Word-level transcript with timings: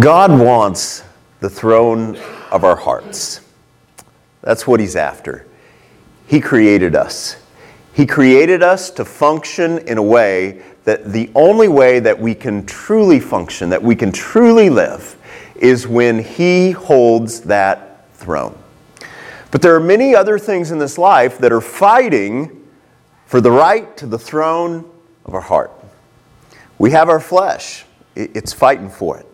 God 0.00 0.36
wants 0.36 1.04
the 1.38 1.48
throne 1.48 2.16
of 2.50 2.64
our 2.64 2.74
hearts. 2.74 3.42
That's 4.40 4.66
what 4.66 4.80
He's 4.80 4.96
after. 4.96 5.46
He 6.26 6.40
created 6.40 6.96
us. 6.96 7.36
He 7.92 8.04
created 8.04 8.60
us 8.60 8.90
to 8.90 9.04
function 9.04 9.78
in 9.86 9.96
a 9.96 10.02
way 10.02 10.62
that 10.82 11.12
the 11.12 11.30
only 11.36 11.68
way 11.68 12.00
that 12.00 12.18
we 12.18 12.34
can 12.34 12.66
truly 12.66 13.20
function, 13.20 13.70
that 13.70 13.80
we 13.80 13.94
can 13.94 14.10
truly 14.10 14.68
live, 14.68 15.16
is 15.54 15.86
when 15.86 16.18
He 16.18 16.72
holds 16.72 17.42
that 17.42 18.12
throne. 18.14 18.58
But 19.52 19.62
there 19.62 19.76
are 19.76 19.80
many 19.80 20.12
other 20.12 20.40
things 20.40 20.72
in 20.72 20.78
this 20.80 20.98
life 20.98 21.38
that 21.38 21.52
are 21.52 21.60
fighting 21.60 22.68
for 23.26 23.40
the 23.40 23.52
right 23.52 23.96
to 23.98 24.06
the 24.06 24.18
throne 24.18 24.90
of 25.24 25.34
our 25.34 25.40
heart. 25.40 25.70
We 26.78 26.90
have 26.90 27.08
our 27.08 27.20
flesh, 27.20 27.84
it's 28.16 28.52
fighting 28.52 28.90
for 28.90 29.18
it. 29.18 29.26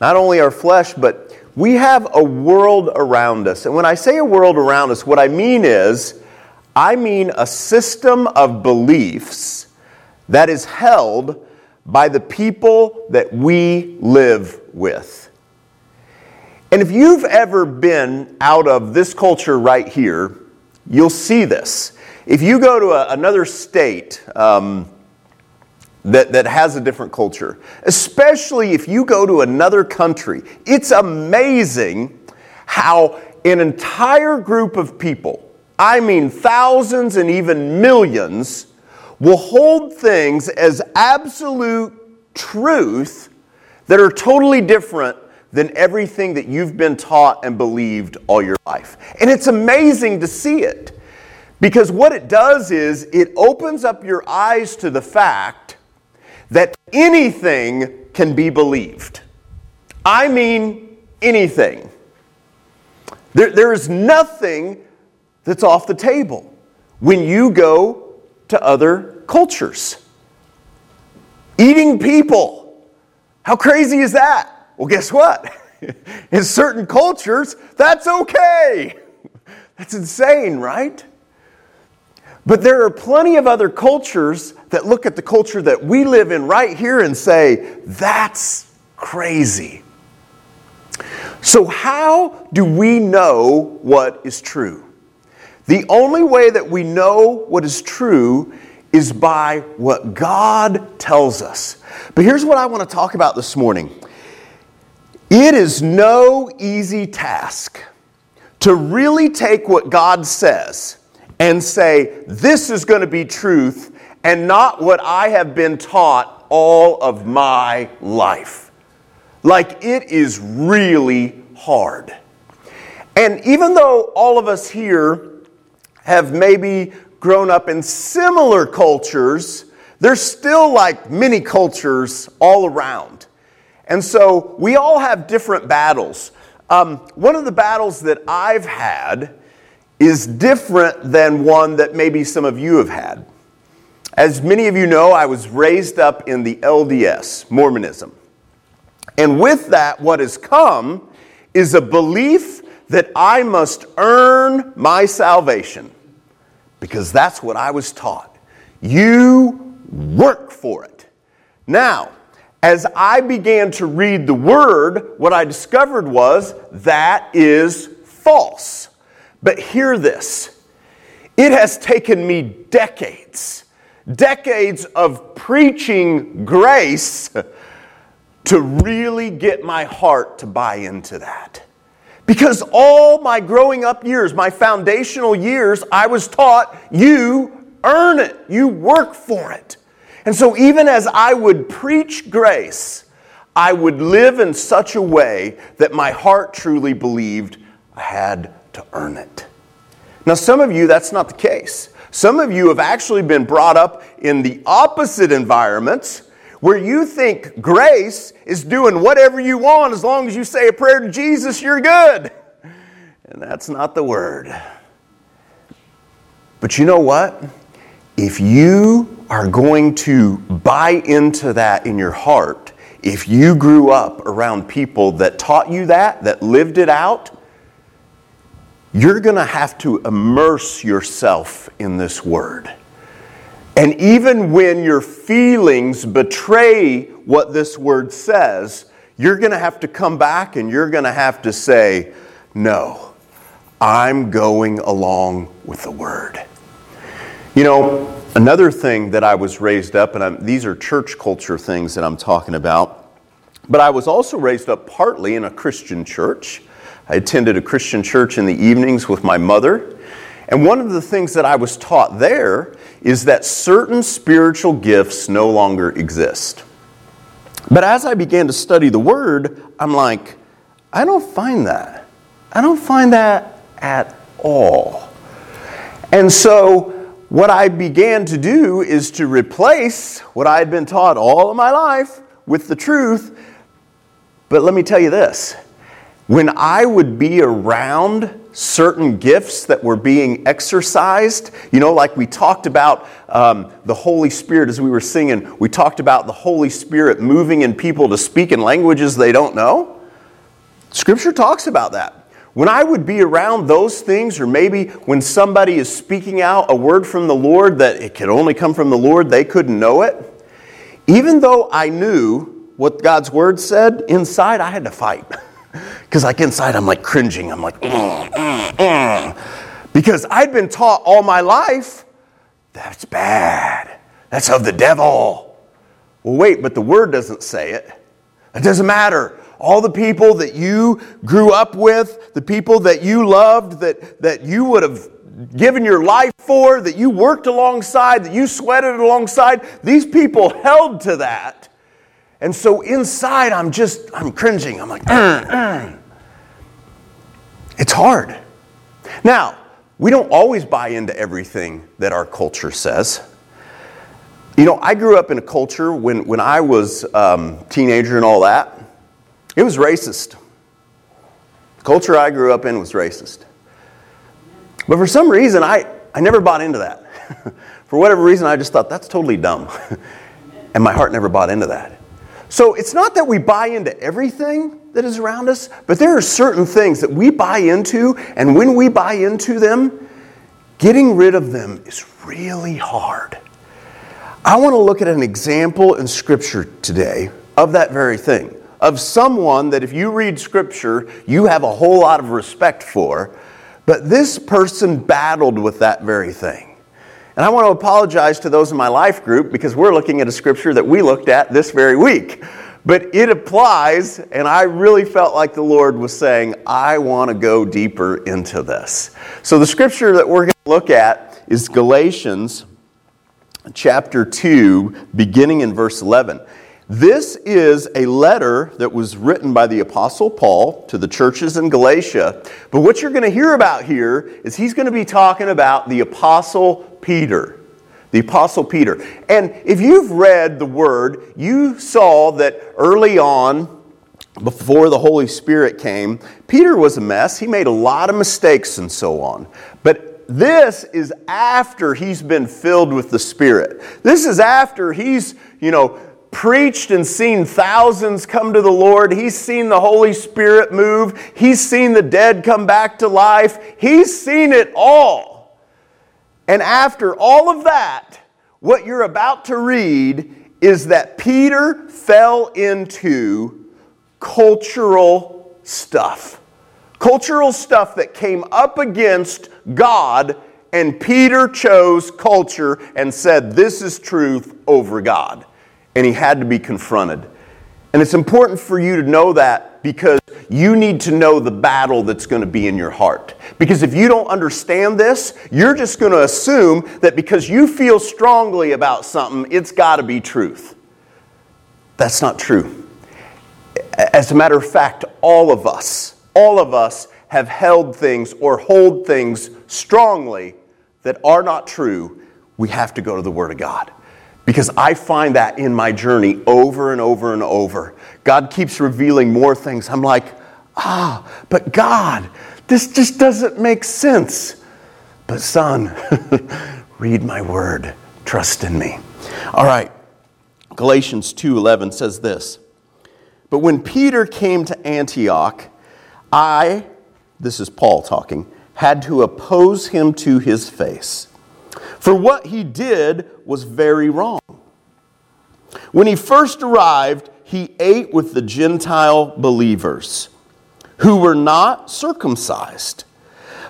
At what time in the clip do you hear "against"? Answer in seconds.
468.78-469.48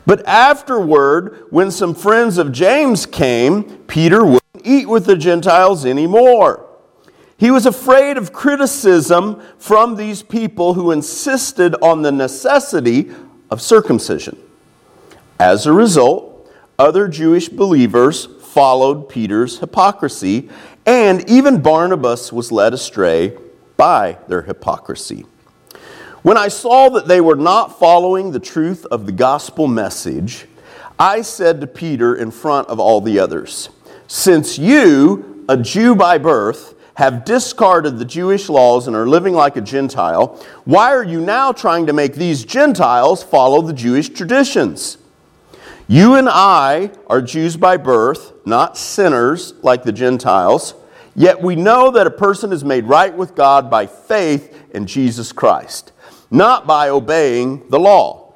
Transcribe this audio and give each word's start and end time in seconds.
But 0.07 0.27
afterward, 0.27 1.47
when 1.51 1.71
some 1.71 1.95
friends 1.95 2.39
of 2.39 2.51
James 2.51 3.05
came, 3.07 3.65
Peter 3.87 4.25
wouldn't 4.25 4.43
eat 4.65 4.89
with 4.89 5.05
the 5.05 5.17
Gentiles 5.17 5.85
anymore. 5.85 6.67
He 7.37 7.51
was 7.51 7.67
afraid 7.67 8.17
of 8.17 8.33
criticism 8.33 9.41
from 9.59 9.95
these 9.95 10.23
people 10.23 10.75
who 10.75 10.91
insisted 10.91 11.75
on 11.83 12.03
the 12.03 12.11
necessity 12.11 13.11
of 13.51 13.63
circumcision. 13.63 14.37
As 15.39 15.67
a 15.67 15.73
result, 15.73 16.28
other 16.79 17.09
Jewish 17.09 17.49
believers 17.49 18.27
followed 18.27 19.09
Peter's 19.09 19.59
hypocrisy, 19.59 20.49
and 20.87 21.29
even 21.29 21.61
Barnabas 21.61 22.33
was 22.33 22.53
led 22.53 22.73
astray 22.73 23.37
by 23.77 24.19
their 24.29 24.43
hypocrisy. 24.43 25.27
When 26.23 26.37
I 26.37 26.49
saw 26.49 26.89
that 26.91 27.09
they 27.09 27.21
were 27.21 27.37
not 27.37 27.79
following 27.79 28.31
the 28.31 28.41
truth 28.41 28.85
of 28.87 29.07
the 29.07 29.13
gospel 29.13 29.67
message, 29.67 30.47
I 30.99 31.23
said 31.23 31.61
to 31.61 31.67
Peter 31.67 32.15
in 32.15 32.31
front 32.31 32.69
of 32.69 32.79
all 32.79 33.01
the 33.01 33.19
others, 33.19 33.71
Since 34.07 34.59
you, 34.59 35.45
a 35.49 35.57
Jew 35.57 35.95
by 35.95 36.19
birth, 36.19 36.75
have 36.95 37.25
discarded 37.25 37.99
the 37.99 38.05
Jewish 38.05 38.49
laws 38.49 38.87
and 38.87 38.97
are 38.97 39.09
living 39.09 39.33
like 39.33 39.57
a 39.57 39.61
Gentile, 39.61 40.45
why 40.65 40.93
are 40.93 41.05
you 41.05 41.21
now 41.21 41.53
trying 41.53 41.87
to 41.87 41.93
make 41.93 42.15
these 42.15 42.45
Gentiles 42.45 43.23
follow 43.23 43.63
the 43.63 43.73
Jewish 43.73 44.09
traditions? 44.09 44.98
You 45.89 46.15
and 46.15 46.29
I 46.29 46.93
are 47.09 47.21
Jews 47.21 47.57
by 47.57 47.77
birth, 47.77 48.33
not 48.47 48.77
sinners 48.77 49.55
like 49.63 49.83
the 49.83 49.93
Gentiles, 49.93 50.75
yet 51.17 51.43
we 51.43 51.57
know 51.57 51.91
that 51.91 52.07
a 52.07 52.11
person 52.11 52.53
is 52.53 52.63
made 52.63 52.85
right 52.85 53.17
with 53.17 53.35
God 53.35 53.71
by 53.71 53.87
faith 53.87 54.57
in 54.71 54.87
Jesus 54.87 55.33
Christ, 55.33 55.93
not 56.31 56.67
by 56.67 56.91
obeying 56.91 57.69
the 57.71 57.81
law. 57.81 58.35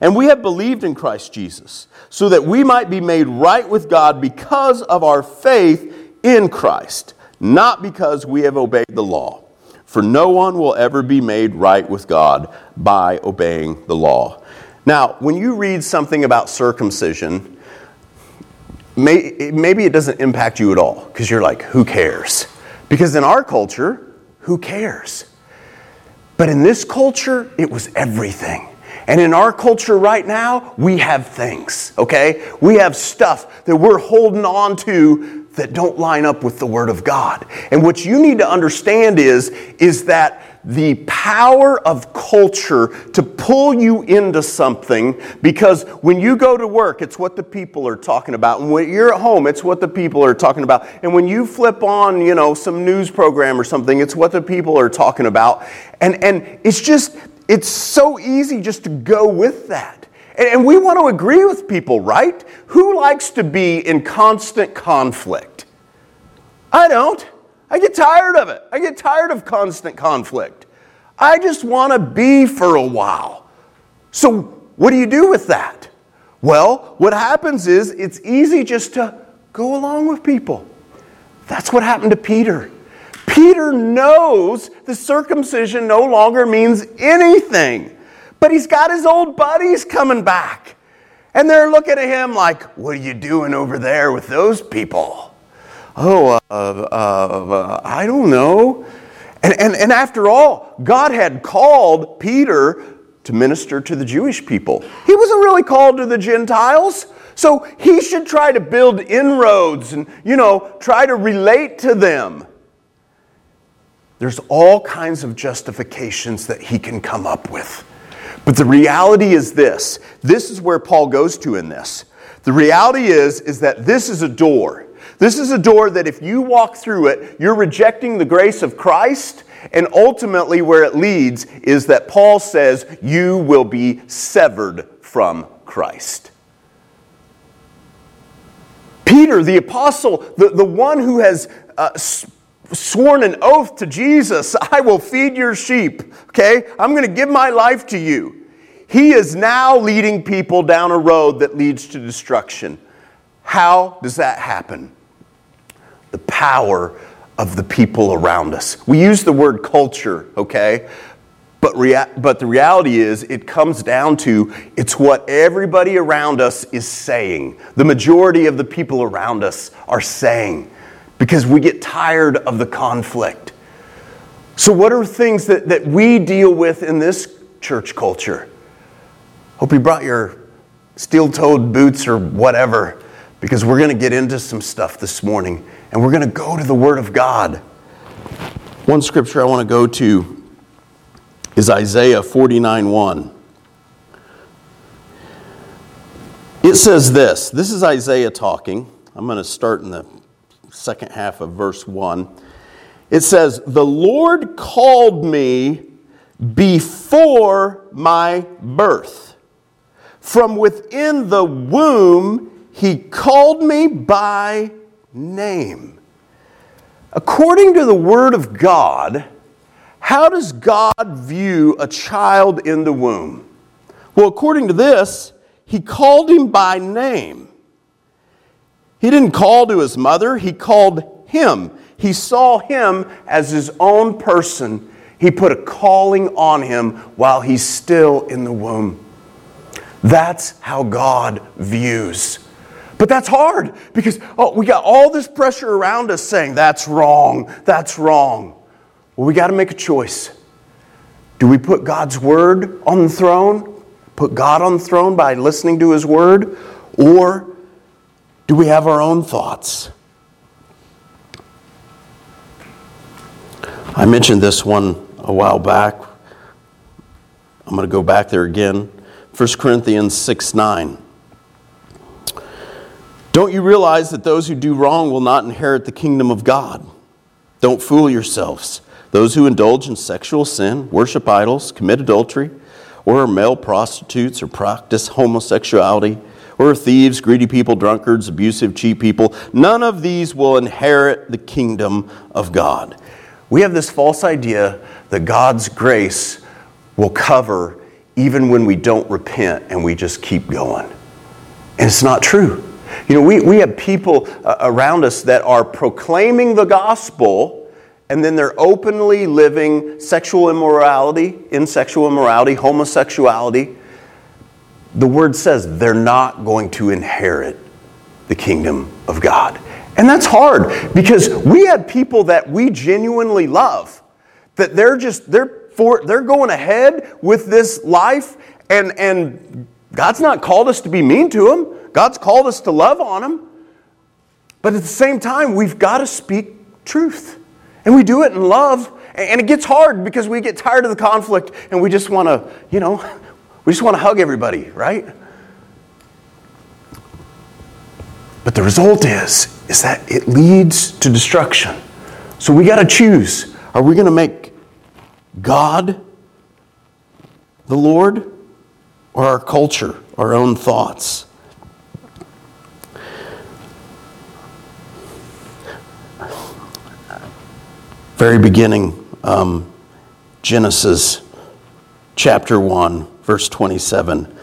And 0.00 0.16
we 0.16 0.26
have 0.26 0.42
believed 0.42 0.82
in 0.82 0.94
Christ 0.94 1.32
Jesus, 1.32 1.86
so 2.08 2.28
that 2.30 2.44
we 2.44 2.64
might 2.64 2.90
be 2.90 3.00
made 3.00 3.28
right 3.28 3.68
with 3.68 3.88
God 3.88 4.20
because 4.20 4.82
of 4.82 5.04
our 5.04 5.22
faith 5.22 5.94
in 6.22 6.48
Christ 6.48 7.14
not 7.40 7.82
because 7.82 8.24
we 8.24 8.42
have 8.42 8.56
obeyed 8.56 8.86
the 8.88 9.02
law. 9.02 9.44
For 9.84 10.02
no 10.02 10.30
one 10.30 10.58
will 10.58 10.74
ever 10.74 11.02
be 11.02 11.20
made 11.20 11.54
right 11.54 11.88
with 11.88 12.08
God 12.08 12.52
by 12.76 13.20
obeying 13.22 13.86
the 13.86 13.94
law. 13.94 14.42
Now, 14.86 15.16
when 15.18 15.36
you 15.36 15.56
read 15.56 15.82
something 15.82 16.24
about 16.24 16.48
circumcision, 16.48 17.56
may, 18.94 19.50
maybe 19.52 19.84
it 19.84 19.92
doesn't 19.92 20.20
impact 20.20 20.60
you 20.60 20.70
at 20.70 20.78
all 20.78 21.06
because 21.06 21.28
you're 21.28 21.42
like, 21.42 21.62
who 21.62 21.84
cares? 21.84 22.46
Because 22.88 23.16
in 23.16 23.24
our 23.24 23.42
culture, 23.42 24.14
who 24.40 24.58
cares? 24.58 25.24
But 26.36 26.48
in 26.48 26.62
this 26.62 26.84
culture, 26.84 27.50
it 27.58 27.68
was 27.68 27.92
everything. 27.96 28.68
And 29.08 29.20
in 29.20 29.34
our 29.34 29.52
culture 29.52 29.98
right 29.98 30.26
now, 30.26 30.74
we 30.76 30.98
have 30.98 31.28
things, 31.28 31.92
okay? 31.98 32.52
We 32.60 32.76
have 32.76 32.94
stuff 32.94 33.64
that 33.64 33.76
we're 33.76 33.98
holding 33.98 34.44
on 34.44 34.76
to 34.78 35.46
that 35.54 35.72
don't 35.72 35.98
line 35.98 36.24
up 36.24 36.44
with 36.44 36.58
the 36.58 36.66
Word 36.66 36.88
of 36.88 37.02
God. 37.02 37.46
And 37.70 37.82
what 37.82 38.04
you 38.04 38.20
need 38.20 38.38
to 38.38 38.48
understand 38.48 39.18
is, 39.18 39.48
is 39.78 40.04
that 40.04 40.42
the 40.66 40.96
power 41.06 41.78
of 41.86 42.12
culture 42.12 42.88
to 43.12 43.22
pull 43.22 43.72
you 43.72 44.02
into 44.02 44.42
something 44.42 45.18
because 45.40 45.84
when 46.02 46.20
you 46.20 46.36
go 46.36 46.56
to 46.56 46.66
work, 46.66 47.00
it's 47.00 47.18
what 47.18 47.36
the 47.36 47.42
people 47.42 47.86
are 47.86 47.96
talking 47.96 48.34
about. 48.34 48.60
And 48.60 48.72
when 48.72 48.88
you're 48.88 49.14
at 49.14 49.20
home, 49.20 49.46
it's 49.46 49.62
what 49.62 49.80
the 49.80 49.86
people 49.86 50.24
are 50.24 50.34
talking 50.34 50.64
about. 50.64 50.88
And 51.04 51.14
when 51.14 51.28
you 51.28 51.46
flip 51.46 51.84
on, 51.84 52.20
you 52.20 52.34
know, 52.34 52.52
some 52.52 52.84
news 52.84 53.10
program 53.10 53.60
or 53.60 53.64
something, 53.64 54.00
it's 54.00 54.16
what 54.16 54.32
the 54.32 54.42
people 54.42 54.76
are 54.76 54.88
talking 54.88 55.26
about. 55.26 55.64
And, 56.00 56.22
and 56.24 56.58
it's 56.64 56.80
just, 56.80 57.16
it's 57.46 57.68
so 57.68 58.18
easy 58.18 58.60
just 58.60 58.82
to 58.84 58.90
go 58.90 59.28
with 59.28 59.68
that. 59.68 60.08
And 60.36 60.66
we 60.66 60.76
want 60.78 60.98
to 60.98 61.06
agree 61.06 61.44
with 61.44 61.68
people, 61.68 62.00
right? 62.00 62.44
Who 62.66 62.96
likes 62.96 63.30
to 63.30 63.44
be 63.44 63.78
in 63.78 64.02
constant 64.02 64.74
conflict? 64.74 65.64
I 66.72 66.88
don't. 66.88 67.24
I 67.70 67.78
get 67.78 67.94
tired 67.94 68.36
of 68.36 68.48
it. 68.48 68.62
I 68.70 68.78
get 68.78 68.96
tired 68.96 69.30
of 69.30 69.44
constant 69.44 69.96
conflict. 69.96 70.66
I 71.18 71.38
just 71.38 71.64
want 71.64 71.92
to 71.92 71.98
be 71.98 72.46
for 72.46 72.76
a 72.76 72.86
while. 72.86 73.48
So, 74.12 74.42
what 74.76 74.90
do 74.90 74.96
you 74.96 75.06
do 75.06 75.28
with 75.30 75.46
that? 75.48 75.88
Well, 76.42 76.94
what 76.98 77.12
happens 77.12 77.66
is 77.66 77.90
it's 77.90 78.20
easy 78.20 78.62
just 78.62 78.94
to 78.94 79.26
go 79.52 79.76
along 79.76 80.06
with 80.06 80.22
people. 80.22 80.66
That's 81.48 81.72
what 81.72 81.82
happened 81.82 82.10
to 82.10 82.16
Peter. 82.16 82.70
Peter 83.26 83.72
knows 83.72 84.70
the 84.84 84.94
circumcision 84.94 85.86
no 85.86 86.00
longer 86.04 86.46
means 86.46 86.86
anything. 86.98 87.96
But 88.38 88.50
he's 88.50 88.66
got 88.66 88.90
his 88.90 89.06
old 89.06 89.36
buddies 89.36 89.84
coming 89.84 90.22
back. 90.22 90.76
And 91.34 91.48
they're 91.50 91.70
looking 91.70 91.98
at 91.98 92.08
him 92.08 92.34
like, 92.34 92.62
What 92.76 92.96
are 92.96 93.00
you 93.00 93.14
doing 93.14 93.54
over 93.54 93.78
there 93.78 94.12
with 94.12 94.26
those 94.26 94.62
people? 94.62 95.25
Oh, 95.96 96.32
uh, 96.32 96.40
uh, 96.50 96.54
uh, 96.54 97.80
I 97.84 98.06
don't 98.06 98.30
know. 98.30 98.84
And, 99.42 99.58
and, 99.60 99.74
and 99.74 99.92
after 99.92 100.28
all, 100.28 100.74
God 100.82 101.12
had 101.12 101.42
called 101.42 102.20
Peter 102.20 102.96
to 103.24 103.32
minister 103.32 103.80
to 103.80 103.96
the 103.96 104.04
Jewish 104.04 104.44
people. 104.44 104.84
He 105.06 105.14
wasn't 105.14 105.40
really 105.40 105.62
called 105.62 105.96
to 105.96 106.06
the 106.06 106.18
Gentiles. 106.18 107.06
So 107.34 107.66
he 107.78 108.00
should 108.00 108.26
try 108.26 108.52
to 108.52 108.60
build 108.60 109.00
inroads 109.00 109.92
and, 109.92 110.06
you 110.24 110.36
know, 110.36 110.76
try 110.80 111.06
to 111.06 111.14
relate 111.14 111.78
to 111.80 111.94
them. 111.94 112.46
There's 114.18 114.38
all 114.48 114.80
kinds 114.80 115.24
of 115.24 115.36
justifications 115.36 116.46
that 116.46 116.60
he 116.60 116.78
can 116.78 117.00
come 117.00 117.26
up 117.26 117.50
with. 117.50 117.84
But 118.44 118.56
the 118.56 118.64
reality 118.64 119.34
is 119.34 119.52
this 119.52 119.98
this 120.22 120.50
is 120.50 120.60
where 120.60 120.78
Paul 120.78 121.08
goes 121.08 121.36
to 121.38 121.56
in 121.56 121.68
this. 121.68 122.06
The 122.44 122.52
reality 122.52 123.06
is, 123.06 123.40
is 123.40 123.60
that 123.60 123.84
this 123.84 124.08
is 124.08 124.22
a 124.22 124.28
door. 124.28 124.85
This 125.18 125.38
is 125.38 125.50
a 125.50 125.58
door 125.58 125.90
that 125.90 126.06
if 126.06 126.20
you 126.20 126.42
walk 126.42 126.76
through 126.76 127.08
it, 127.08 127.36
you're 127.40 127.54
rejecting 127.54 128.18
the 128.18 128.24
grace 128.24 128.62
of 128.62 128.76
Christ. 128.76 129.44
And 129.72 129.88
ultimately, 129.92 130.62
where 130.62 130.84
it 130.84 130.94
leads 130.94 131.46
is 131.62 131.86
that 131.86 132.08
Paul 132.08 132.38
says 132.38 132.98
you 133.02 133.38
will 133.38 133.64
be 133.64 134.06
severed 134.08 134.88
from 135.00 135.46
Christ. 135.64 136.30
Peter, 139.04 139.42
the 139.42 139.56
apostle, 139.56 140.18
the, 140.36 140.50
the 140.50 140.64
one 140.64 140.98
who 140.98 141.20
has 141.20 141.48
uh, 141.78 141.96
sworn 141.96 143.22
an 143.22 143.36
oath 143.40 143.76
to 143.76 143.86
Jesus 143.86 144.54
I 144.72 144.80
will 144.80 144.98
feed 144.98 145.36
your 145.36 145.54
sheep, 145.54 146.02
okay? 146.28 146.64
I'm 146.78 146.90
going 146.90 147.06
to 147.06 147.12
give 147.12 147.28
my 147.28 147.50
life 147.50 147.86
to 147.88 147.98
you. 147.98 148.46
He 148.88 149.12
is 149.12 149.34
now 149.34 149.76
leading 149.78 150.22
people 150.22 150.62
down 150.62 150.92
a 150.92 150.98
road 150.98 151.40
that 151.40 151.56
leads 151.56 151.88
to 151.88 151.98
destruction. 151.98 152.78
How 153.42 153.98
does 154.02 154.16
that 154.16 154.38
happen? 154.38 154.95
The 156.16 156.22
power 156.32 156.98
of 157.36 157.56
the 157.56 157.62
people 157.62 158.14
around 158.14 158.54
us. 158.54 158.88
We 158.88 159.02
use 159.02 159.22
the 159.22 159.34
word 159.34 159.62
culture, 159.62 160.26
okay? 160.34 160.88
But, 161.60 161.76
rea- 161.76 162.06
but 162.16 162.38
the 162.38 162.46
reality 162.46 163.00
is, 163.00 163.24
it 163.24 163.46
comes 163.46 163.82
down 163.82 164.16
to 164.18 164.50
it's 164.78 164.98
what 164.98 165.28
everybody 165.28 165.98
around 165.98 166.40
us 166.40 166.64
is 166.72 166.88
saying. 166.88 167.60
The 167.74 167.84
majority 167.84 168.46
of 168.46 168.56
the 168.56 168.64
people 168.64 169.02
around 169.02 169.44
us 169.44 169.72
are 169.88 170.00
saying 170.00 170.70
because 171.18 171.44
we 171.44 171.60
get 171.60 171.82
tired 171.82 172.38
of 172.38 172.56
the 172.56 172.66
conflict. 172.66 173.52
So, 174.56 174.72
what 174.72 174.90
are 174.94 175.04
things 175.04 175.44
that, 175.48 175.68
that 175.68 175.86
we 175.86 176.18
deal 176.18 176.54
with 176.54 176.82
in 176.82 176.98
this 176.98 177.30
church 177.60 177.94
culture? 177.94 178.48
Hope 179.58 179.70
you 179.70 179.80
brought 179.80 180.02
your 180.02 180.38
steel 180.96 181.30
toed 181.30 181.74
boots 181.74 182.08
or 182.08 182.16
whatever, 182.16 183.02
because 183.42 183.66
we're 183.66 183.76
going 183.76 183.90
to 183.90 184.00
get 184.00 184.14
into 184.14 184.38
some 184.38 184.62
stuff 184.62 184.98
this 184.98 185.22
morning 185.22 185.62
and 185.92 186.02
we're 186.02 186.10
going 186.10 186.22
to 186.22 186.34
go 186.34 186.56
to 186.56 186.64
the 186.64 186.74
Word 186.74 186.98
of 186.98 187.12
God. 187.12 187.56
One 188.86 189.02
scripture 189.02 189.40
I 189.40 189.44
want 189.44 189.66
to 189.66 189.68
go 189.68 189.86
to 189.86 190.44
is 191.56 191.70
Isaiah 191.70 192.22
49 192.22 192.88
1. 192.88 193.34
It 196.62 196.74
says 196.74 197.12
this 197.12 197.50
this 197.50 197.70
is 197.70 197.82
Isaiah 197.82 198.30
talking. 198.30 198.90
I'm 199.14 199.26
going 199.26 199.38
to 199.38 199.44
start 199.44 199.80
in 199.80 199.90
the 199.90 200.04
second 200.70 201.12
half 201.12 201.40
of 201.40 201.52
verse 201.52 201.86
1. 201.86 202.28
It 203.10 203.20
says, 203.20 203.62
The 203.66 203.84
Lord 203.84 204.56
called 204.56 205.24
me 205.24 205.90
before 206.54 207.86
my 207.92 208.46
birth. 208.60 209.36
From 210.20 210.56
within 210.56 211.28
the 211.28 211.44
womb, 211.44 212.68
he 212.72 212.98
called 212.98 213.62
me 213.62 213.86
by 213.86 214.72
name. 215.16 215.98
According 217.12 217.74
to 217.74 217.84
the 217.84 217.94
Word 217.94 218.34
of 218.34 218.52
God, 218.52 219.24
how 219.98 220.28
does 220.28 220.52
God 220.52 221.16
view 221.16 221.76
a 221.80 221.88
child 221.88 222.66
in 222.66 222.84
the 222.84 222.92
womb? 222.92 223.48
Well, 224.14 224.28
according 224.28 224.68
to 224.68 224.74
this, 224.74 225.32
he 225.64 225.80
called 225.80 226.30
him 226.30 226.48
by 226.48 226.78
name. 226.78 227.48
He 229.00 229.10
didn't 229.10 229.32
call 229.32 229.66
to 229.66 229.80
his 229.80 229.96
mother, 229.96 230.36
he 230.36 230.52
called 230.52 231.24
him. 231.26 231.70
He 231.96 232.12
saw 232.12 232.58
him 232.58 233.06
as 233.26 233.50
his 233.50 233.70
own 233.80 234.18
person. 234.18 234.92
He 235.18 235.30
put 235.30 235.50
a 235.50 235.56
calling 235.56 236.28
on 236.36 236.62
him 236.62 236.96
while 237.16 237.40
he's 237.40 237.66
still 237.66 238.26
in 238.26 238.44
the 238.44 238.52
womb. 238.52 239.04
That's 240.02 240.58
how 240.60 240.82
God 240.82 241.40
views. 241.56 242.38
But 242.98 243.08
that's 243.08 243.28
hard 243.28 243.74
because 243.92 244.18
oh, 244.38 244.54
we 244.54 244.64
got 244.64 244.84
all 244.84 245.10
this 245.10 245.28
pressure 245.28 245.70
around 245.70 246.10
us 246.10 246.22
saying, 246.22 246.54
that's 246.54 246.88
wrong, 246.88 247.52
that's 247.64 247.98
wrong. 247.98 248.62
Well, 249.16 249.26
we 249.26 249.34
got 249.34 249.48
to 249.48 249.52
make 249.52 249.70
a 249.70 249.74
choice. 249.74 250.30
Do 251.38 251.46
we 251.46 251.58
put 251.58 251.84
God's 251.84 252.18
word 252.18 252.82
on 252.86 253.02
the 253.02 253.08
throne? 253.08 253.84
Put 254.14 254.34
God 254.34 254.62
on 254.62 254.78
the 254.78 254.82
throne 254.82 255.16
by 255.16 255.34
listening 255.34 255.78
to 255.80 255.92
his 255.92 256.06
word? 256.06 256.56
Or 256.96 257.54
do 258.46 258.54
we 258.54 258.66
have 258.66 258.86
our 258.86 259.02
own 259.02 259.22
thoughts? 259.22 259.90
I 263.94 264.06
mentioned 264.06 264.42
this 264.42 264.64
one 264.64 265.06
a 265.18 265.32
while 265.32 265.58
back. 265.58 265.96
I'm 267.66 267.74
going 267.74 267.86
to 267.86 267.92
go 267.92 268.02
back 268.02 268.28
there 268.28 268.44
again. 268.44 268.90
1 269.36 269.48
Corinthians 269.58 270.16
6 270.16 270.54
9. 270.54 271.05
Don't 273.36 273.52
you 273.52 273.60
realize 273.60 274.08
that 274.08 274.24
those 274.24 274.48
who 274.48 274.54
do 274.54 274.74
wrong 274.74 275.10
will 275.10 275.20
not 275.20 275.44
inherit 275.44 275.84
the 275.84 275.92
kingdom 275.92 276.30
of 276.30 276.42
God? 276.42 276.82
Don't 277.60 277.82
fool 277.82 278.08
yourselves. 278.08 278.80
Those 279.10 279.34
who 279.34 279.46
indulge 279.46 279.90
in 279.90 279.94
sexual 279.94 280.46
sin, 280.46 280.88
worship 280.88 281.28
idols, 281.28 281.70
commit 281.70 282.00
adultery, 282.00 282.50
or 283.04 283.20
are 283.20 283.26
male 283.26 283.54
prostitutes 283.54 284.42
or 284.42 284.46
practice 284.46 285.08
homosexuality, 285.08 286.18
or 286.56 286.70
are 286.70 286.74
thieves, 286.74 287.20
greedy 287.20 287.46
people, 287.46 287.76
drunkards, 287.76 288.26
abusive, 288.26 288.74
cheap 288.74 289.00
people, 289.00 289.34
none 289.52 289.82
of 289.82 290.00
these 290.00 290.34
will 290.34 290.56
inherit 290.56 291.30
the 291.30 291.36
kingdom 291.36 292.08
of 292.30 292.52
God. 292.52 292.98
We 293.50 293.60
have 293.60 293.74
this 293.74 293.90
false 293.90 294.24
idea 294.24 294.80
that 295.10 295.26
God's 295.26 295.68
grace 295.68 296.40
will 296.96 297.10
cover 297.10 297.78
even 298.16 298.48
when 298.48 298.64
we 298.64 298.76
don't 298.76 299.10
repent 299.10 299.66
and 299.68 299.84
we 299.84 299.94
just 299.94 300.22
keep 300.22 300.48
going. 300.48 300.86
And 301.78 301.88
it's 301.88 302.02
not 302.02 302.22
true. 302.22 302.72
You 303.08 303.16
know, 303.16 303.22
we, 303.22 303.40
we 303.40 303.58
have 303.58 303.76
people 303.76 304.28
uh, 304.44 304.56
around 304.60 305.04
us 305.04 305.22
that 305.22 305.42
are 305.42 305.64
proclaiming 305.64 306.54
the 306.54 306.64
gospel 306.64 307.66
and 308.08 308.24
then 308.24 308.36
they're 308.36 308.58
openly 308.58 309.26
living 309.26 309.98
sexual 309.98 310.48
immorality, 310.48 311.38
in 311.50 311.66
sexual 311.66 312.06
immorality, 312.06 312.54
homosexuality. 312.54 313.76
The 314.94 315.08
word 315.08 315.34
says 315.34 315.78
they're 315.78 315.92
not 315.92 316.44
going 316.44 316.70
to 316.72 316.90
inherit 316.90 317.56
the 318.28 318.36
kingdom 318.36 318.92
of 319.08 319.20
God. 319.20 319.60
And 319.96 320.08
that's 320.08 320.26
hard 320.26 320.94
because 320.94 321.28
we 321.44 321.66
have 321.66 321.88
people 321.88 322.24
that 322.24 322.48
we 322.48 322.70
genuinely 322.70 323.46
love 323.46 324.02
that 324.56 324.74
they're 324.76 324.96
just 324.96 325.30
they're 325.30 325.68
for 325.72 326.02
they're 326.04 326.22
going 326.22 326.50
ahead 326.50 327.14
with 327.22 327.46
this 327.46 327.82
life 327.84 328.36
and 328.70 328.98
and 328.98 329.66
God's 329.92 330.20
not 330.20 330.42
called 330.42 330.68
us 330.68 330.80
to 330.82 330.88
be 330.88 331.02
mean 331.02 331.30
to 331.30 331.48
them. 331.48 331.85
God's 331.96 332.18
called 332.18 332.46
us 332.46 332.60
to 332.60 332.70
love 332.70 333.00
on 333.00 333.22
them. 333.22 333.48
But 334.60 334.74
at 334.74 334.82
the 334.82 334.86
same 334.86 335.18
time, 335.18 335.54
we've 335.54 335.78
got 335.78 335.98
to 335.98 336.06
speak 336.06 336.52
truth. 336.84 337.38
And 337.86 337.94
we 337.94 338.02
do 338.02 338.22
it 338.22 338.32
in 338.32 338.42
love. 338.42 338.92
And 339.14 339.40
it 339.40 339.46
gets 339.46 339.64
hard 339.64 340.04
because 340.04 340.28
we 340.28 340.42
get 340.42 340.58
tired 340.58 340.84
of 340.84 340.90
the 340.90 340.96
conflict 340.96 341.52
and 341.70 341.80
we 341.80 341.88
just 341.88 342.10
want 342.10 342.28
to, 342.28 342.52
you 342.70 342.80
know, 342.80 342.96
we 343.64 343.72
just 343.72 343.80
want 343.80 343.94
to 343.96 343.98
hug 343.98 344.20
everybody, 344.20 344.68
right? 344.72 345.06
But 348.44 348.54
the 348.54 348.62
result 348.62 349.06
is 349.06 349.58
is 349.70 349.80
that 349.80 350.02
it 350.12 350.28
leads 350.28 350.92
to 350.98 351.08
destruction. 351.08 351.80
So 352.38 352.52
we 352.52 352.66
got 352.66 352.76
to 352.76 352.84
choose. 352.84 353.56
Are 353.72 353.82
we 353.82 353.94
going 353.94 354.04
to 354.04 354.10
make 354.10 354.52
God 355.40 355.98
the 357.68 357.76
Lord 357.76 358.30
or 359.14 359.24
our 359.24 359.40
culture, 359.40 359.98
our 360.18 360.34
own 360.34 360.56
thoughts? 360.56 361.25
Very 368.16 368.38
beginning, 368.38 369.06
um, 369.24 369.70
Genesis 370.40 371.20
chapter 372.14 372.58
1, 372.58 373.06
verse 373.24 373.46
27. 373.50 374.34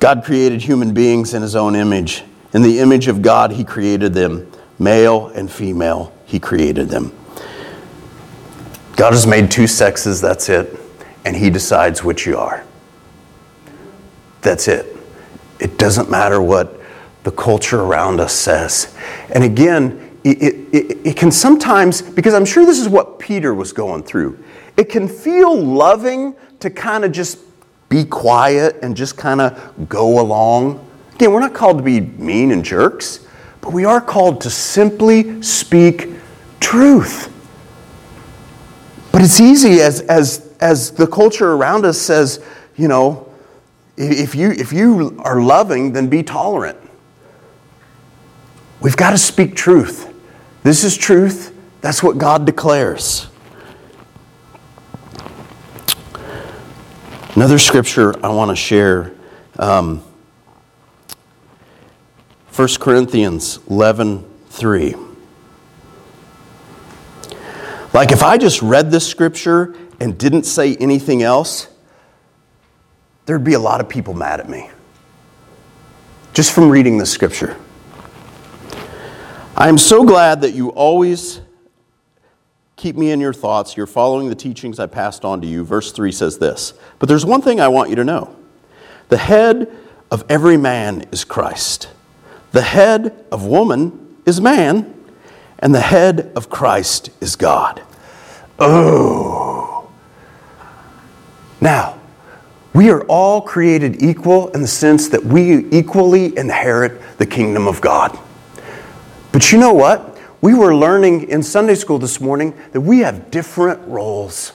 God 0.00 0.24
created 0.24 0.60
human 0.60 0.92
beings 0.92 1.32
in 1.32 1.40
his 1.40 1.54
own 1.54 1.76
image. 1.76 2.24
In 2.54 2.62
the 2.62 2.80
image 2.80 3.06
of 3.06 3.22
God, 3.22 3.52
he 3.52 3.62
created 3.62 4.14
them. 4.14 4.50
Male 4.80 5.28
and 5.28 5.48
female, 5.48 6.12
he 6.26 6.40
created 6.40 6.88
them. 6.88 7.12
God 8.96 9.12
has 9.12 9.28
made 9.28 9.48
two 9.48 9.68
sexes, 9.68 10.20
that's 10.20 10.48
it, 10.48 10.76
and 11.24 11.36
he 11.36 11.50
decides 11.50 12.02
which 12.02 12.26
you 12.26 12.36
are. 12.36 12.64
That's 14.42 14.66
it. 14.66 14.86
It 15.60 15.78
doesn't 15.78 16.10
matter 16.10 16.42
what 16.42 16.80
the 17.22 17.30
culture 17.30 17.80
around 17.80 18.18
us 18.18 18.32
says. 18.32 18.92
And 19.32 19.44
again, 19.44 20.03
it, 20.24 20.74
it, 20.74 21.06
it, 21.06 21.16
can 21.16 21.30
sometimes, 21.30 22.00
because 22.00 22.32
I'm 22.32 22.46
sure 22.46 22.64
this 22.64 22.80
is 22.80 22.88
what 22.88 23.18
Peter 23.18 23.54
was 23.54 23.72
going 23.72 24.02
through, 24.02 24.42
it 24.76 24.88
can 24.88 25.06
feel 25.06 25.54
loving 25.54 26.34
to 26.60 26.70
kind 26.70 27.04
of 27.04 27.12
just 27.12 27.38
be 27.90 28.04
quiet 28.04 28.76
and 28.82 28.96
just 28.96 29.18
kind 29.18 29.40
of 29.40 29.88
go 29.88 30.20
along. 30.20 30.84
Again, 31.14 31.30
we're 31.30 31.40
not 31.40 31.52
called 31.52 31.76
to 31.76 31.84
be 31.84 32.00
mean 32.00 32.52
and 32.52 32.64
jerks, 32.64 33.26
but 33.60 33.72
we 33.74 33.84
are 33.84 34.00
called 34.00 34.40
to 34.40 34.50
simply 34.50 35.42
speak 35.42 36.10
truth. 36.58 37.30
But 39.12 39.20
it's 39.22 39.40
easy 39.40 39.80
as, 39.80 40.00
as, 40.02 40.54
as 40.60 40.90
the 40.90 41.06
culture 41.06 41.52
around 41.52 41.84
us 41.84 42.00
says, 42.00 42.42
you 42.76 42.88
know, 42.88 43.28
if 43.96 44.34
you, 44.34 44.50
if 44.52 44.72
you 44.72 45.20
are 45.22 45.40
loving, 45.40 45.92
then 45.92 46.08
be 46.08 46.22
tolerant. 46.22 46.78
We've 48.80 48.96
got 48.96 49.10
to 49.10 49.18
speak 49.18 49.54
truth. 49.54 50.13
This 50.64 50.82
is 50.82 50.96
truth. 50.96 51.54
That's 51.82 52.02
what 52.02 52.16
God 52.16 52.46
declares. 52.46 53.28
Another 57.34 57.58
scripture 57.58 58.14
I 58.24 58.30
want 58.30 58.50
to 58.50 58.56
share 58.56 59.12
um, 59.58 60.02
1 62.54 62.68
Corinthians 62.80 63.58
11 63.68 64.24
3. 64.48 64.94
Like 67.92 68.10
if 68.10 68.22
I 68.22 68.38
just 68.38 68.62
read 68.62 68.90
this 68.90 69.06
scripture 69.06 69.74
and 70.00 70.16
didn't 70.16 70.44
say 70.44 70.76
anything 70.76 71.22
else, 71.22 71.68
there'd 73.26 73.44
be 73.44 73.52
a 73.52 73.58
lot 73.58 73.82
of 73.82 73.88
people 73.90 74.14
mad 74.14 74.40
at 74.40 74.48
me 74.48 74.70
just 76.32 76.54
from 76.54 76.70
reading 76.70 76.96
the 76.96 77.06
scripture. 77.06 77.54
I 79.56 79.68
am 79.68 79.78
so 79.78 80.04
glad 80.04 80.40
that 80.40 80.52
you 80.52 80.70
always 80.70 81.40
keep 82.74 82.96
me 82.96 83.12
in 83.12 83.20
your 83.20 83.32
thoughts. 83.32 83.76
You're 83.76 83.86
following 83.86 84.28
the 84.28 84.34
teachings 84.34 84.80
I 84.80 84.86
passed 84.86 85.24
on 85.24 85.40
to 85.42 85.46
you. 85.46 85.64
Verse 85.64 85.92
3 85.92 86.10
says 86.10 86.38
this 86.38 86.74
But 86.98 87.08
there's 87.08 87.24
one 87.24 87.40
thing 87.40 87.60
I 87.60 87.68
want 87.68 87.88
you 87.88 87.94
to 87.96 88.04
know 88.04 88.34
the 89.10 89.16
head 89.16 89.70
of 90.10 90.24
every 90.28 90.56
man 90.56 91.06
is 91.12 91.22
Christ. 91.24 91.88
The 92.50 92.62
head 92.62 93.24
of 93.30 93.44
woman 93.46 94.16
is 94.26 94.40
man, 94.40 94.92
and 95.60 95.72
the 95.72 95.80
head 95.80 96.32
of 96.34 96.50
Christ 96.50 97.10
is 97.20 97.36
God. 97.36 97.80
Oh. 98.58 99.88
Now, 101.60 102.00
we 102.72 102.90
are 102.90 103.02
all 103.04 103.40
created 103.40 104.02
equal 104.02 104.48
in 104.48 104.62
the 104.62 104.68
sense 104.68 105.08
that 105.10 105.24
we 105.24 105.66
equally 105.70 106.36
inherit 106.36 107.00
the 107.18 107.26
kingdom 107.26 107.68
of 107.68 107.80
God. 107.80 108.18
But 109.34 109.50
you 109.50 109.58
know 109.58 109.74
what? 109.74 110.16
We 110.42 110.54
were 110.54 110.76
learning 110.76 111.28
in 111.28 111.42
Sunday 111.42 111.74
school 111.74 111.98
this 111.98 112.20
morning 112.20 112.54
that 112.70 112.80
we 112.80 113.00
have 113.00 113.32
different 113.32 113.84
roles. 113.88 114.52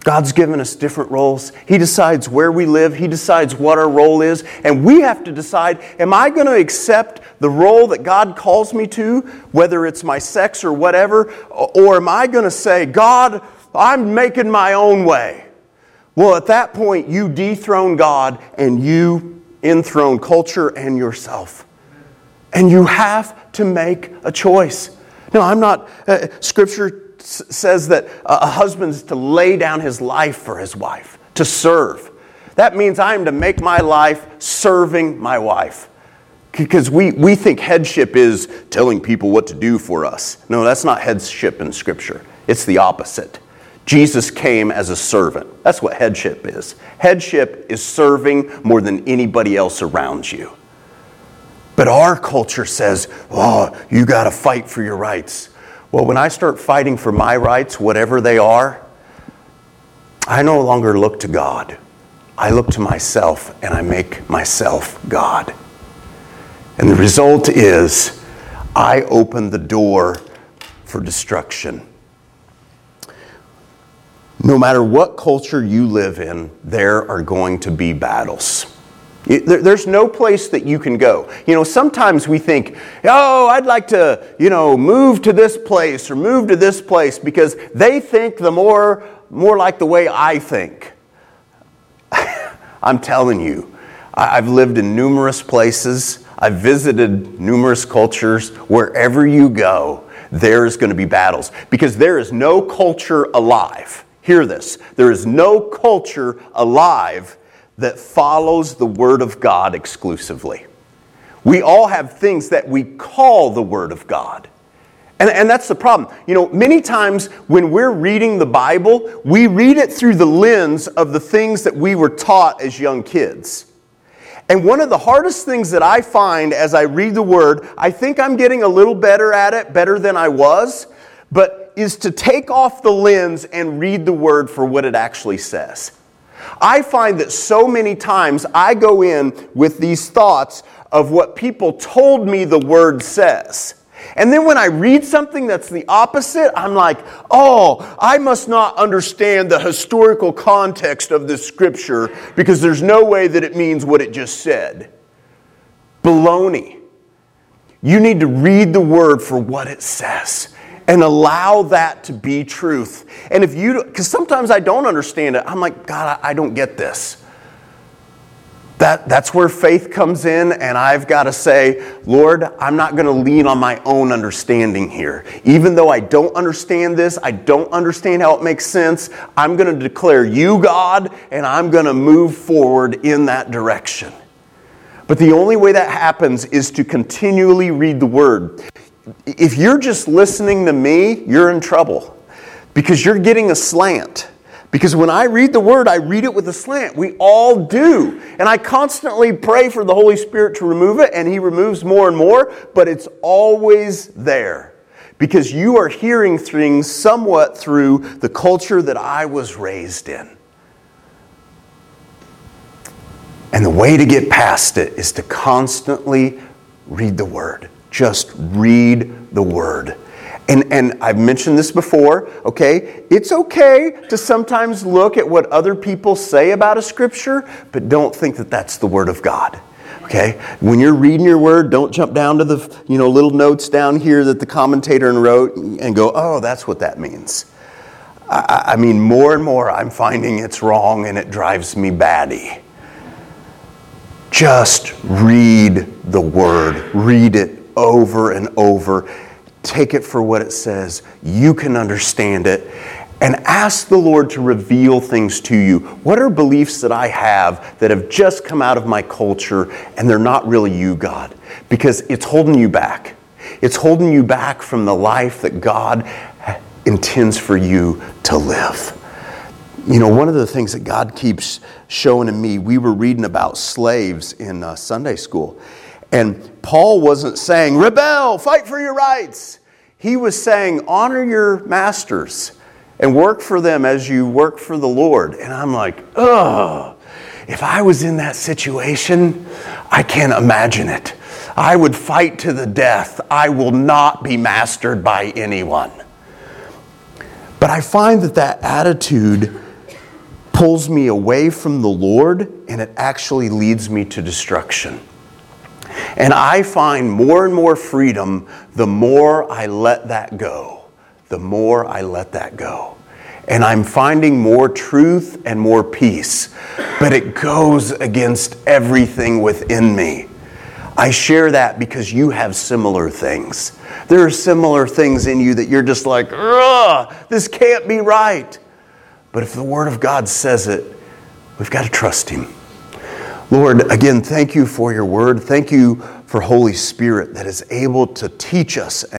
God's 0.00 0.32
given 0.32 0.60
us 0.60 0.76
different 0.76 1.10
roles. 1.10 1.50
He 1.66 1.78
decides 1.78 2.28
where 2.28 2.52
we 2.52 2.66
live, 2.66 2.94
He 2.94 3.08
decides 3.08 3.54
what 3.54 3.78
our 3.78 3.88
role 3.88 4.20
is, 4.20 4.44
and 4.62 4.84
we 4.84 5.00
have 5.00 5.24
to 5.24 5.32
decide 5.32 5.80
am 5.98 6.12
I 6.12 6.28
going 6.28 6.48
to 6.48 6.54
accept 6.54 7.22
the 7.40 7.48
role 7.48 7.86
that 7.86 8.02
God 8.02 8.36
calls 8.36 8.74
me 8.74 8.86
to, 8.88 9.22
whether 9.52 9.86
it's 9.86 10.04
my 10.04 10.18
sex 10.18 10.62
or 10.62 10.74
whatever, 10.74 11.32
or 11.48 11.96
am 11.96 12.10
I 12.10 12.26
going 12.26 12.44
to 12.44 12.50
say, 12.50 12.84
God, 12.84 13.42
I'm 13.74 14.14
making 14.14 14.50
my 14.50 14.74
own 14.74 15.06
way? 15.06 15.46
Well, 16.14 16.34
at 16.34 16.44
that 16.48 16.74
point, 16.74 17.08
you 17.08 17.26
dethrone 17.26 17.96
God 17.96 18.38
and 18.58 18.84
you 18.84 19.42
enthrone 19.62 20.18
culture 20.18 20.68
and 20.76 20.98
yourself. 20.98 21.64
And 22.52 22.70
you 22.70 22.84
have 22.84 23.52
to 23.52 23.64
make 23.64 24.12
a 24.24 24.32
choice. 24.32 24.96
No, 25.32 25.40
I'm 25.40 25.60
not, 25.60 25.88
uh, 26.08 26.28
Scripture 26.40 27.14
says 27.18 27.88
that 27.88 28.08
a 28.24 28.46
husband 28.46 28.90
is 28.90 29.02
to 29.04 29.14
lay 29.14 29.56
down 29.56 29.80
his 29.80 30.00
life 30.00 30.36
for 30.36 30.58
his 30.58 30.74
wife, 30.74 31.18
to 31.34 31.44
serve. 31.44 32.10
That 32.56 32.76
means 32.76 32.98
I 32.98 33.14
am 33.14 33.24
to 33.26 33.32
make 33.32 33.60
my 33.60 33.78
life 33.78 34.26
serving 34.38 35.18
my 35.18 35.38
wife. 35.38 35.88
Because 36.52 36.90
we, 36.90 37.12
we 37.12 37.36
think 37.36 37.60
headship 37.60 38.16
is 38.16 38.48
telling 38.70 39.00
people 39.00 39.30
what 39.30 39.46
to 39.48 39.54
do 39.54 39.78
for 39.78 40.04
us. 40.04 40.44
No, 40.48 40.64
that's 40.64 40.84
not 40.84 41.00
headship 41.00 41.60
in 41.60 41.72
Scripture. 41.72 42.24
It's 42.48 42.64
the 42.64 42.78
opposite. 42.78 43.38
Jesus 43.86 44.30
came 44.30 44.70
as 44.70 44.90
a 44.90 44.96
servant. 44.96 45.62
That's 45.62 45.80
what 45.80 45.94
headship 45.94 46.46
is. 46.46 46.74
Headship 46.98 47.66
is 47.68 47.84
serving 47.84 48.50
more 48.64 48.80
than 48.80 49.06
anybody 49.08 49.56
else 49.56 49.80
around 49.80 50.30
you. 50.30 50.52
But 51.76 51.88
our 51.88 52.18
culture 52.18 52.64
says, 52.64 53.08
oh, 53.30 53.78
you 53.90 54.04
got 54.04 54.24
to 54.24 54.30
fight 54.30 54.68
for 54.68 54.82
your 54.82 54.96
rights. 54.96 55.50
Well, 55.92 56.04
when 56.04 56.16
I 56.16 56.28
start 56.28 56.58
fighting 56.58 56.96
for 56.96 57.10
my 57.10 57.36
rights, 57.36 57.80
whatever 57.80 58.20
they 58.20 58.38
are, 58.38 58.84
I 60.26 60.42
no 60.42 60.60
longer 60.60 60.98
look 60.98 61.18
to 61.20 61.28
God. 61.28 61.78
I 62.38 62.50
look 62.50 62.68
to 62.68 62.80
myself 62.80 63.54
and 63.62 63.74
I 63.74 63.82
make 63.82 64.28
myself 64.28 64.98
God. 65.08 65.52
And 66.78 66.88
the 66.88 66.94
result 66.94 67.48
is 67.48 68.24
I 68.74 69.02
open 69.02 69.50
the 69.50 69.58
door 69.58 70.20
for 70.84 71.00
destruction. 71.00 71.86
No 74.42 74.58
matter 74.58 74.82
what 74.82 75.16
culture 75.16 75.62
you 75.62 75.86
live 75.86 76.18
in, 76.18 76.50
there 76.64 77.06
are 77.10 77.22
going 77.22 77.60
to 77.60 77.70
be 77.70 77.92
battles. 77.92 78.69
There's 79.26 79.86
no 79.86 80.08
place 80.08 80.48
that 80.48 80.64
you 80.64 80.78
can 80.78 80.96
go. 80.96 81.30
You 81.46 81.54
know, 81.54 81.62
sometimes 81.62 82.26
we 82.26 82.38
think, 82.38 82.76
oh, 83.04 83.48
I'd 83.48 83.66
like 83.66 83.86
to, 83.88 84.34
you 84.38 84.48
know, 84.50 84.76
move 84.76 85.22
to 85.22 85.32
this 85.32 85.58
place 85.58 86.10
or 86.10 86.16
move 86.16 86.48
to 86.48 86.56
this 86.56 86.80
place 86.80 87.18
because 87.18 87.56
they 87.74 88.00
think 88.00 88.38
the 88.38 88.50
more, 88.50 89.06
more 89.28 89.58
like 89.58 89.78
the 89.78 89.86
way 89.86 90.08
I 90.08 90.38
think. 90.38 90.92
I'm 92.82 92.98
telling 92.98 93.40
you, 93.40 93.76
I've 94.14 94.48
lived 94.48 94.78
in 94.78 94.96
numerous 94.96 95.42
places, 95.42 96.24
I've 96.38 96.56
visited 96.56 97.38
numerous 97.38 97.84
cultures. 97.84 98.48
Wherever 98.68 99.26
you 99.26 99.50
go, 99.50 100.04
there's 100.32 100.78
going 100.78 100.90
to 100.90 100.96
be 100.96 101.04
battles 101.04 101.52
because 101.68 101.96
there 101.96 102.18
is 102.18 102.32
no 102.32 102.62
culture 102.62 103.24
alive. 103.34 104.04
Hear 104.22 104.46
this 104.46 104.78
there 104.96 105.10
is 105.10 105.26
no 105.26 105.60
culture 105.60 106.40
alive 106.54 107.36
that 107.80 107.98
follows 107.98 108.74
the 108.74 108.86
Word 108.86 109.22
of 109.22 109.40
God 109.40 109.74
exclusively. 109.74 110.66
We 111.44 111.62
all 111.62 111.86
have 111.86 112.18
things 112.18 112.50
that 112.50 112.68
we 112.68 112.84
call 112.84 113.50
the 113.50 113.62
Word 113.62 113.92
of 113.92 114.06
God. 114.06 114.48
And, 115.18 115.28
and 115.28 115.50
that's 115.50 115.68
the 115.68 115.74
problem. 115.74 116.14
You 116.26 116.34
know, 116.34 116.48
many 116.48 116.80
times 116.80 117.26
when 117.46 117.70
we're 117.70 117.90
reading 117.90 118.38
the 118.38 118.46
Bible, 118.46 119.20
we 119.24 119.46
read 119.46 119.76
it 119.76 119.92
through 119.92 120.14
the 120.14 120.26
lens 120.26 120.88
of 120.88 121.12
the 121.12 121.20
things 121.20 121.62
that 121.64 121.76
we 121.76 121.94
were 121.94 122.08
taught 122.08 122.60
as 122.62 122.80
young 122.80 123.02
kids. 123.02 123.66
And 124.48 124.64
one 124.64 124.80
of 124.80 124.90
the 124.90 124.98
hardest 124.98 125.44
things 125.44 125.70
that 125.70 125.82
I 125.82 126.00
find 126.00 126.52
as 126.52 126.74
I 126.74 126.82
read 126.82 127.14
the 127.14 127.22
Word, 127.22 127.68
I 127.78 127.90
think 127.90 128.18
I'm 128.18 128.36
getting 128.36 128.62
a 128.62 128.68
little 128.68 128.94
better 128.94 129.32
at 129.32 129.54
it, 129.54 129.72
better 129.72 129.98
than 129.98 130.16
I 130.16 130.28
was, 130.28 130.86
but 131.30 131.72
is 131.76 131.96
to 131.98 132.10
take 132.10 132.50
off 132.50 132.82
the 132.82 132.90
lens 132.90 133.44
and 133.44 133.78
read 133.78 134.04
the 134.04 134.12
Word 134.12 134.50
for 134.50 134.64
what 134.64 134.84
it 134.84 134.94
actually 134.94 135.38
says. 135.38 135.92
I 136.60 136.82
find 136.82 137.18
that 137.20 137.32
so 137.32 137.66
many 137.66 137.94
times 137.94 138.46
I 138.54 138.74
go 138.74 139.02
in 139.02 139.48
with 139.54 139.78
these 139.78 140.10
thoughts 140.10 140.62
of 140.92 141.10
what 141.10 141.36
people 141.36 141.72
told 141.74 142.28
me 142.28 142.44
the 142.44 142.58
word 142.58 143.02
says. 143.02 143.74
And 144.16 144.32
then 144.32 144.46
when 144.46 144.56
I 144.56 144.66
read 144.66 145.04
something 145.04 145.46
that's 145.46 145.68
the 145.68 145.84
opposite, 145.86 146.52
I'm 146.56 146.74
like, 146.74 146.98
oh, 147.30 147.96
I 147.98 148.18
must 148.18 148.48
not 148.48 148.76
understand 148.76 149.50
the 149.50 149.58
historical 149.58 150.32
context 150.32 151.10
of 151.10 151.28
this 151.28 151.46
scripture 151.46 152.16
because 152.34 152.60
there's 152.60 152.82
no 152.82 153.04
way 153.04 153.28
that 153.28 153.44
it 153.44 153.56
means 153.56 153.84
what 153.84 154.00
it 154.00 154.12
just 154.12 154.38
said. 154.38 154.92
Baloney. 156.02 156.78
You 157.82 158.00
need 158.00 158.20
to 158.20 158.26
read 158.26 158.72
the 158.72 158.80
word 158.80 159.22
for 159.22 159.38
what 159.38 159.66
it 159.66 159.82
says 159.82 160.54
and 160.90 161.04
allow 161.04 161.62
that 161.62 162.02
to 162.02 162.12
be 162.12 162.42
truth. 162.42 163.08
And 163.30 163.44
if 163.44 163.54
you, 163.54 163.84
because 163.84 164.08
sometimes 164.08 164.50
I 164.50 164.58
don't 164.58 164.86
understand 164.86 165.36
it, 165.36 165.44
I'm 165.46 165.60
like, 165.60 165.86
God, 165.86 166.18
I, 166.20 166.30
I 166.30 166.34
don't 166.34 166.52
get 166.52 166.76
this. 166.76 167.22
That, 168.78 169.08
that's 169.08 169.32
where 169.32 169.48
faith 169.48 169.92
comes 169.92 170.24
in, 170.24 170.50
and 170.50 170.76
I've 170.76 171.06
got 171.06 171.24
to 171.24 171.32
say, 171.32 171.96
Lord, 172.06 172.42
I'm 172.58 172.74
not 172.74 172.96
going 172.96 173.06
to 173.06 173.12
lean 173.12 173.46
on 173.46 173.58
my 173.58 173.80
own 173.84 174.10
understanding 174.10 174.90
here. 174.90 175.24
Even 175.44 175.76
though 175.76 175.90
I 175.90 176.00
don't 176.00 176.34
understand 176.34 176.96
this, 176.96 177.20
I 177.22 177.30
don't 177.30 177.70
understand 177.70 178.22
how 178.22 178.36
it 178.36 178.42
makes 178.42 178.66
sense, 178.66 179.10
I'm 179.36 179.54
going 179.56 179.72
to 179.72 179.88
declare 179.88 180.24
you 180.24 180.60
God, 180.60 181.14
and 181.30 181.46
I'm 181.46 181.70
going 181.70 181.84
to 181.84 181.94
move 181.94 182.34
forward 182.34 183.04
in 183.04 183.26
that 183.26 183.52
direction. 183.52 184.12
But 185.06 185.18
the 185.18 185.30
only 185.30 185.54
way 185.54 185.70
that 185.70 185.88
happens 185.88 186.46
is 186.46 186.72
to 186.72 186.82
continually 186.82 187.70
read 187.70 188.00
the 188.00 188.06
Word 188.06 188.60
if 189.26 189.56
you're 189.56 189.78
just 189.78 190.08
listening 190.08 190.66
to 190.66 190.72
me, 190.72 191.24
you're 191.24 191.50
in 191.50 191.60
trouble 191.60 192.16
because 192.74 193.04
you're 193.04 193.18
getting 193.18 193.50
a 193.50 193.54
slant. 193.54 194.28
Because 194.70 194.94
when 194.94 195.10
I 195.10 195.24
read 195.24 195.52
the 195.52 195.60
word, 195.60 195.88
I 195.88 195.96
read 195.96 196.24
it 196.24 196.32
with 196.32 196.46
a 196.48 196.52
slant. 196.52 196.96
We 196.96 197.16
all 197.18 197.66
do. 197.66 198.20
And 198.38 198.48
I 198.48 198.56
constantly 198.56 199.32
pray 199.32 199.68
for 199.68 199.84
the 199.84 199.94
Holy 199.94 200.16
Spirit 200.16 200.56
to 200.56 200.64
remove 200.64 201.00
it, 201.00 201.10
and 201.12 201.26
He 201.26 201.38
removes 201.38 201.84
more 201.84 202.06
and 202.06 202.16
more, 202.16 202.52
but 202.74 202.86
it's 202.86 203.08
always 203.20 204.08
there. 204.08 204.74
Because 205.18 205.52
you 205.52 205.76
are 205.76 205.88
hearing 205.88 206.38
things 206.38 206.90
somewhat 206.90 207.58
through 207.58 207.98
the 208.20 208.28
culture 208.28 208.80
that 208.80 208.96
I 208.96 209.26
was 209.26 209.56
raised 209.56 210.08
in. 210.08 210.36
And 213.52 213.64
the 213.64 213.70
way 213.70 213.96
to 213.96 214.06
get 214.06 214.30
past 214.30 214.78
it 214.78 214.92
is 214.92 215.10
to 215.12 215.22
constantly 215.24 216.40
read 216.86 217.16
the 217.16 217.24
word. 217.24 217.68
Just 217.90 218.32
read 218.36 219.34
the 219.34 219.42
word. 219.42 219.96
And, 220.48 220.72
and 220.72 220.98
I've 221.00 221.16
mentioned 221.16 221.56
this 221.56 221.70
before, 221.70 222.28
okay? 222.44 223.04
It's 223.08 223.30
okay 223.30 224.04
to 224.08 224.18
sometimes 224.18 224.84
look 224.84 225.16
at 225.16 225.28
what 225.28 225.46
other 225.46 225.76
people 225.76 226.16
say 226.16 226.50
about 226.50 226.76
a 226.76 226.82
scripture, 226.82 227.48
but 227.70 227.88
don't 227.88 228.14
think 228.14 228.36
that 228.36 228.50
that's 228.50 228.76
the 228.76 228.88
word 228.88 229.08
of 229.08 229.22
God. 229.22 229.60
Okay? 230.02 230.40
When 230.58 230.80
you're 230.80 230.94
reading 230.94 231.24
your 231.24 231.38
word, 231.38 231.70
don't 231.70 231.92
jump 231.92 232.14
down 232.14 232.38
to 232.38 232.44
the 232.44 232.82
you 232.88 232.98
know 232.98 233.08
little 233.08 233.30
notes 233.30 233.68
down 233.68 234.00
here 234.00 234.24
that 234.24 234.40
the 234.40 234.46
commentator 234.46 235.12
wrote 235.12 235.56
and 235.56 235.94
go, 235.94 236.10
"Oh, 236.12 236.40
that's 236.40 236.66
what 236.66 236.80
that 236.80 236.98
means." 236.98 237.44
I, 238.28 238.72
I 238.72 238.76
mean, 238.76 239.00
more 239.00 239.34
and 239.34 239.44
more 239.44 239.70
I'm 239.70 239.88
finding 239.88 240.40
it's 240.40 240.62
wrong 240.62 241.06
and 241.06 241.16
it 241.16 241.30
drives 241.30 241.76
me 241.76 241.92
batty. 241.92 242.58
Just 244.32 244.94
read 245.04 245.86
the 246.10 246.20
word. 246.20 246.92
Read 246.92 247.36
it 247.36 247.59
over 247.76 248.32
and 248.32 248.48
over. 248.56 249.10
Take 249.62 249.94
it 249.94 250.04
for 250.04 250.22
what 250.22 250.42
it 250.42 250.52
says. 250.52 251.02
You 251.22 251.54
can 251.54 251.76
understand 251.76 252.46
it. 252.46 252.70
And 253.22 253.36
ask 253.44 253.88
the 253.88 253.98
Lord 253.98 254.30
to 254.30 254.40
reveal 254.40 254.98
things 254.98 255.40
to 255.42 255.56
you. 255.56 255.80
What 256.04 256.18
are 256.18 256.30
beliefs 256.30 256.80
that 256.80 256.90
I 256.90 257.08
have 257.08 257.78
that 257.78 257.90
have 257.90 258.08
just 258.08 258.44
come 258.44 258.62
out 258.62 258.78
of 258.78 258.86
my 258.86 259.02
culture 259.02 259.70
and 259.98 260.08
they're 260.08 260.18
not 260.18 260.48
really 260.48 260.74
you, 260.74 260.96
God? 260.96 261.34
Because 261.68 262.00
it's 262.02 262.24
holding 262.24 262.58
you 262.58 262.70
back. 262.70 263.16
It's 263.60 263.76
holding 263.76 264.10
you 264.10 264.22
back 264.22 264.62
from 264.62 264.86
the 264.86 264.94
life 264.94 265.42
that 265.42 265.60
God 265.60 266.08
intends 266.86 267.36
for 267.36 267.58
you 267.58 268.02
to 268.24 268.38
live. 268.38 268.96
You 269.86 269.98
know, 269.98 270.08
one 270.08 270.28
of 270.28 270.34
the 270.34 270.46
things 270.46 270.72
that 270.72 270.84
God 270.84 271.14
keeps 271.14 271.60
showing 271.88 272.28
in 272.28 272.40
me, 272.40 272.58
we 272.58 272.78
were 272.78 272.92
reading 272.92 273.24
about 273.24 273.58
slaves 273.58 274.32
in 274.34 274.62
uh, 274.62 274.76
Sunday 274.76 275.16
school. 275.16 275.60
And 276.12 276.62
Paul 276.62 277.00
wasn't 277.00 277.38
saying, 277.38 277.76
rebel, 277.76 278.38
fight 278.38 278.66
for 278.66 278.80
your 278.80 278.94
rights. 278.94 279.60
He 279.96 280.16
was 280.16 280.40
saying, 280.40 280.86
honor 280.88 281.24
your 281.24 281.64
masters 281.64 282.52
and 282.98 283.14
work 283.14 283.40
for 283.40 283.60
them 283.60 283.84
as 283.84 284.08
you 284.08 284.26
work 284.26 284.58
for 284.58 284.76
the 284.76 284.88
Lord. 284.88 285.34
And 285.34 285.52
I'm 285.52 285.72
like, 285.72 286.02
ugh, 286.16 286.96
if 287.48 287.62
I 287.62 287.82
was 287.82 288.02
in 288.02 288.16
that 288.16 288.36
situation, 288.36 289.46
I 289.90 290.02
can't 290.02 290.32
imagine 290.32 290.88
it. 290.88 291.14
I 291.56 291.76
would 291.76 291.94
fight 291.96 292.38
to 292.40 292.52
the 292.52 292.66
death. 292.66 293.20
I 293.30 293.48
will 293.48 293.72
not 293.72 294.22
be 294.22 294.36
mastered 294.36 295.02
by 295.04 295.26
anyone. 295.36 295.90
But 297.58 297.70
I 297.70 297.80
find 297.80 298.22
that 298.22 298.34
that 298.36 298.62
attitude 298.62 299.60
pulls 300.52 300.88
me 300.88 301.08
away 301.08 301.50
from 301.50 301.82
the 301.82 301.88
Lord 301.88 302.50
and 302.68 302.80
it 302.80 302.92
actually 302.96 303.48
leads 303.48 303.90
me 303.90 304.04
to 304.06 304.22
destruction. 304.22 305.00
And 306.16 306.32
I 306.32 306.62
find 306.62 307.10
more 307.10 307.44
and 307.46 307.54
more 307.54 307.76
freedom 307.76 308.48
the 308.74 308.86
more 308.86 309.50
I 309.50 309.66
let 309.66 310.08
that 310.08 310.36
go. 310.36 310.84
The 311.28 311.38
more 311.38 311.86
I 311.86 312.02
let 312.02 312.32
that 312.32 312.56
go. 312.56 312.96
And 313.48 313.64
I'm 313.64 313.82
finding 313.82 314.40
more 314.40 314.68
truth 314.68 315.42
and 315.44 315.58
more 315.58 315.82
peace. 315.82 316.54
But 316.98 317.12
it 317.12 317.34
goes 317.34 317.92
against 317.92 318.56
everything 318.66 319.42
within 319.42 319.94
me. 319.94 320.26
I 320.96 321.10
share 321.10 321.50
that 321.52 321.78
because 321.78 322.12
you 322.12 322.30
have 322.30 322.54
similar 322.54 323.08
things. 323.08 323.78
There 324.08 324.24
are 324.24 324.30
similar 324.30 324.86
things 324.86 325.26
in 325.26 325.40
you 325.40 325.54
that 325.54 325.68
you're 325.68 325.82
just 325.82 326.04
like, 326.04 326.28
ugh, 326.30 327.14
this 327.28 327.48
can't 327.48 327.88
be 327.88 327.98
right. 327.98 328.58
But 329.32 329.42
if 329.42 329.54
the 329.54 329.62
Word 329.62 329.88
of 329.88 329.98
God 330.00 330.28
says 330.28 330.68
it, 330.68 330.84
we've 331.58 331.70
got 331.70 331.84
to 331.84 331.90
trust 331.90 332.28
Him. 332.28 332.52
Lord, 333.52 333.90
again, 333.90 334.22
thank 334.22 334.54
you 334.54 334.64
for 334.64 334.92
your 334.92 335.04
word. 335.04 335.42
Thank 335.42 335.72
you 335.72 335.96
for 336.26 336.40
Holy 336.40 336.72
Spirit 336.72 337.34
that 337.34 337.46
is 337.46 337.64
able 337.70 338.06
to 338.06 338.28
teach 338.28 338.78
us 338.78 339.04